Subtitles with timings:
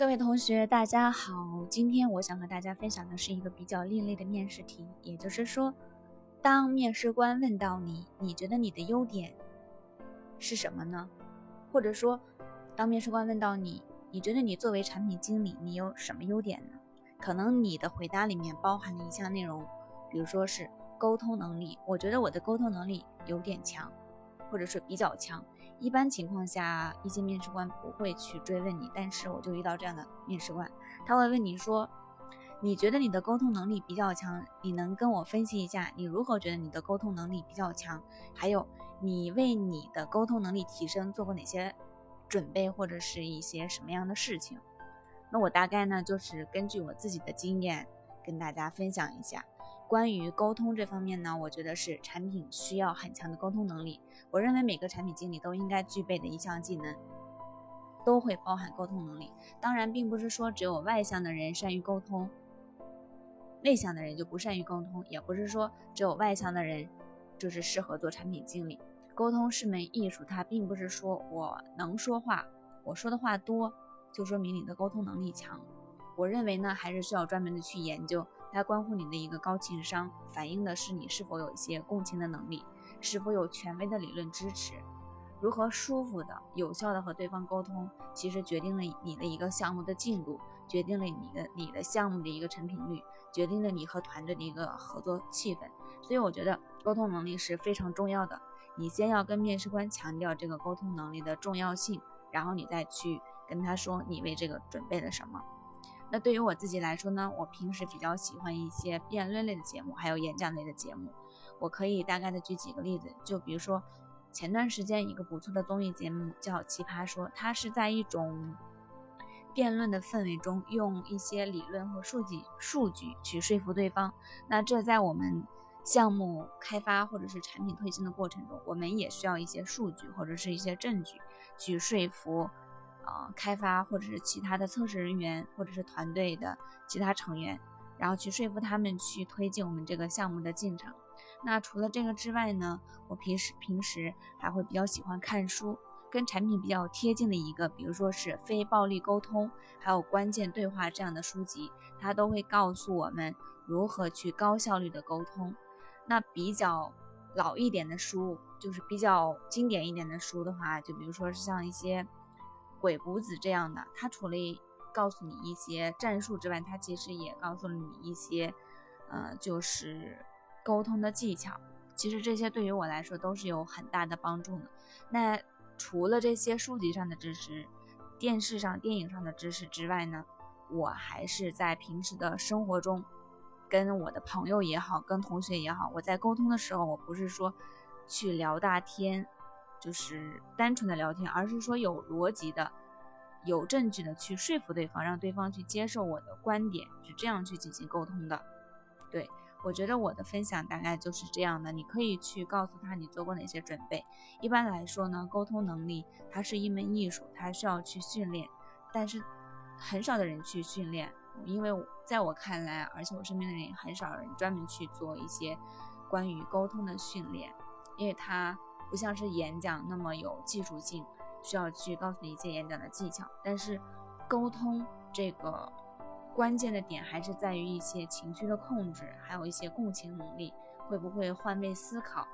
[0.00, 1.62] 各位同学，大家好。
[1.68, 5.74] 今天我想和大家分享的是一个比较另类的面试题，也就是说，
[6.40, 9.30] 当面试官问到你，你觉得你的优点
[10.38, 11.06] 是什么呢？
[11.70, 12.18] 或者说，
[12.74, 16.78] 当面试官问到你，你觉得你作为产品经理，你有什么优点呢？
[17.18, 19.62] 可能你的回答里面包含了一项内容，
[20.10, 23.92] 比如说是沟通能力，我觉得我的沟通能力有点强，
[24.50, 25.44] 或者是比较强。
[25.80, 30.70] 一般情况下，一些面试官不会去追问你，但是我就遇到这样的面试官，
[31.06, 31.88] 他会问你说
[32.60, 38.02] ：“你觉得你的沟通能力比较强，你能跟我分析一下，你如何觉得你的沟通能力比较强？
[38.34, 38.66] 还有，
[39.00, 41.74] 你为你的沟通能力提升做过哪些
[42.28, 44.58] 准备，或者是一些什么样的事情？”
[45.32, 47.86] 那我大概呢，就是根据我自己的经验
[48.22, 49.42] 跟大家分享一下。
[49.90, 53.98] 关于沟通这方面呢，我觉得是产品需要很强的沟通能力。
[54.30, 56.94] 我认为每个产品经理都应该具备的一项技能，
[58.06, 59.32] 都会包含沟通能力。
[59.60, 62.30] 当然，并不是说只有外向的人善于沟通，
[63.62, 66.88] 内向的人就不善于沟通；也不是说只有外向的人
[67.36, 68.78] 就是适合做产品经理。
[69.12, 72.46] 沟通是门艺术，它并不是说我能说话，
[72.84, 73.74] 我说的话多
[74.12, 75.60] 就说明你的沟通能力强。
[76.16, 78.24] 我认为呢，还是需要专门的去研究。
[78.52, 82.64] 它关乎你的一个高情商，反映的是你是否有一些共情的能力，
[83.00, 84.74] 是否有权威的理论支持，
[85.40, 95.60] 如何舒服的、有效的和对方沟通，其实决定了你的一个项目的进度，决定了你的你的项目的一个成品率，决定了你和团队的一个合作气氛。
[96.02, 98.40] 所以我觉得沟通能力是非常重要的。
[98.76, 102.00] 你先要跟面试官强调这个沟通能力的重要性，
[102.32, 105.42] 然后你再去跟他说你为这个准备了什么。
[106.12, 111.10] 那对于我自己来说呢，我平时比较喜欢一些辩论类的节目，还有演讲类的节目。
[111.58, 113.82] 我可以大概的举几个例子，就比如说
[114.32, 118.56] 前段时间一个不错的综艺节目叫《奇葩说》，它是在一种
[119.54, 124.12] 辩论的氛围中，用一些理论和数据数据去说服对方。
[124.48, 125.46] 那这在我们
[125.84, 131.20] 项目开发或者是产品推进的过程中，我们也需要一些数据或者是一些证据
[131.58, 132.48] 去说服。
[133.10, 136.56] 呃，开发或者是其他的测试人员，或者是团队的
[136.86, 137.58] 其他成员，
[137.98, 140.94] 然后去说服他们去推进我们这个项目的进程。
[141.42, 145.76] 那除了这个之外呢，我平时平时还会比较喜欢看书，
[146.08, 149.50] 跟产品比较贴近的一个，比如说是非暴力沟通，
[149.80, 153.34] 还有关键对话这样的书籍，它都会告诉我们
[153.66, 155.52] 如何去高效率的沟通。
[156.06, 156.92] 那比较
[157.34, 162.06] 老一点的书，就是比较经典一点的书的话，就比如说是像一些。
[162.80, 164.36] 鬼谷子这样的，他除了
[164.92, 168.52] 告诉你一些战术之外，他其实也告诉了你一些，
[169.08, 170.18] 呃，就是
[170.64, 171.52] 沟通的技巧。
[171.94, 174.64] 其实这些对于我来说都是有很大的帮助的。
[175.10, 175.38] 那
[175.76, 177.66] 除了这些书籍上的知识、
[178.18, 180.24] 电视上、电影上的知识之外呢，
[180.70, 183.04] 我还是在平时的生活中，
[183.68, 187.52] 跟我的朋友也好，跟同学也好，我在沟通的时候，我不是说
[188.06, 189.26] 去聊大天。
[189.80, 192.70] 就是单纯的聊天，而是说有逻辑的、
[193.46, 198.40] 有证据的去说服对方，让对方去接受我的观点，是这样去进行沟通的。
[199.10, 199.28] 对
[199.64, 204.04] 我觉得我的分享大概就是这样的，你可以去告诉他你做过哪些准备。
[204.40, 208.46] 一般来说呢，沟通能力它是一门艺术，它需要去训练，
[208.92, 209.22] 但是
[209.78, 211.10] 很少的人去训练，
[211.44, 211.70] 因为
[212.06, 215.56] 在我看来，而且我身边的人也很少人专门去做一些
[216.08, 217.50] 关于沟通的训练，
[217.96, 218.58] 因为他。
[218.90, 221.06] 不像是演讲那么有技术性，
[221.44, 223.24] 需要去告诉你一些演讲的技巧。
[223.44, 223.80] 但是，
[224.28, 225.72] 沟通这个
[226.34, 230.52] 关键的点还是在于一些情绪的控制，还有一些共情能力，
[230.88, 232.26] 会不会换位思考？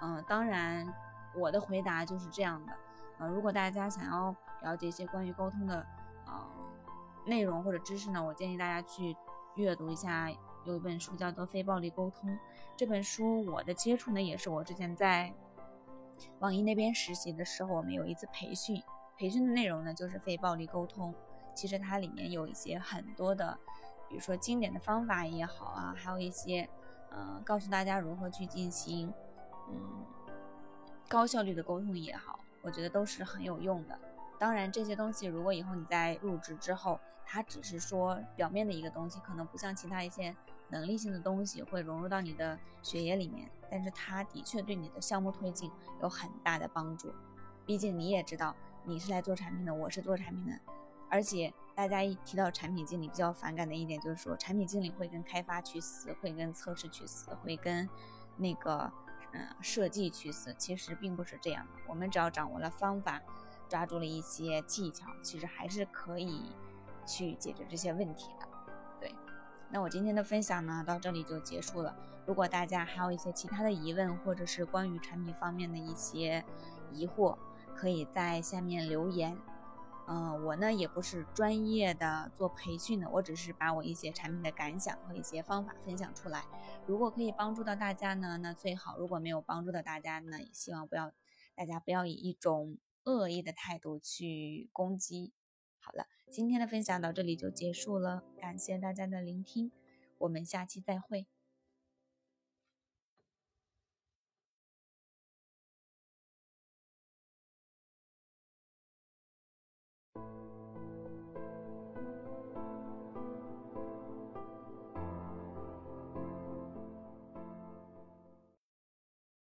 [0.00, 0.86] 嗯，当然，
[1.34, 2.72] 我的回答就是这样的。
[3.18, 4.32] 呃，如果大家想要
[4.62, 5.84] 了解一些关于沟通的
[6.26, 6.46] 呃
[7.26, 9.16] 内容或者知识呢，我建议大家去
[9.56, 10.30] 阅读一下，
[10.64, 12.30] 有一本书叫做《非暴力沟通》。
[12.76, 15.34] 这本书我的接触呢，也是我之前在。
[16.40, 18.82] 网易那边实习的时候，我们有一次培训，
[19.16, 21.14] 培训的内容呢就是非暴力沟通。
[21.54, 23.58] 其实它里面有一些很多的，
[24.08, 26.68] 比如说经典的方法也好啊，还有一些，
[27.10, 29.12] 嗯，告诉大家如何去进行，
[29.68, 30.06] 嗯，
[31.08, 33.98] 高效率的沟通也好，我觉得都是很有用的。
[34.38, 40.34] 当然，这些东西如果以后你在入职之后，它只是说表面的一个东西，可能不像其他一些。
[40.70, 45.70] 能力性的东西会融入到你的血液里面，但是它的确对你的项目推进
[46.02, 47.12] 有很大的帮助。
[47.66, 48.54] 毕竟你也知道，
[48.84, 50.58] 你是来做产品的，我是做产品的，
[51.10, 57.88] 而且大家一提到产品经理，比较反感的一点就是说，产品经理会跟开发去死，会跟测试去死，会跟
[58.36, 58.90] 那个
[59.32, 60.54] 嗯设计去死。
[60.58, 63.20] 其实并不是这样的，我们只要掌握了方法，
[63.68, 66.50] 抓住了一些技巧，其实还是可以
[67.06, 68.47] 去解决这些问题的。
[69.70, 71.94] 那我今天的分享呢，到这里就结束了。
[72.26, 76.44] 如果大家还有一些其他的疑问，或者是关于产品方面的一些
[76.92, 77.36] 疑惑，
[77.74, 79.36] 可以在下面留言。
[80.06, 86.46] 嗯，我呢也不是专业的做培训的，我只是把我一些产品的感想和一些方法分享出来。
[86.86, 91.12] 如果可以帮助到大家呢，那最好；如果没有帮助到大家呢，也希望不要
[91.54, 95.34] 大家不要以一种恶意的态度去攻击。
[95.78, 99.72] 好了，今天的分享到这里就结束了，感谢大家的聆听，
[100.18, 101.26] 我们下期再会。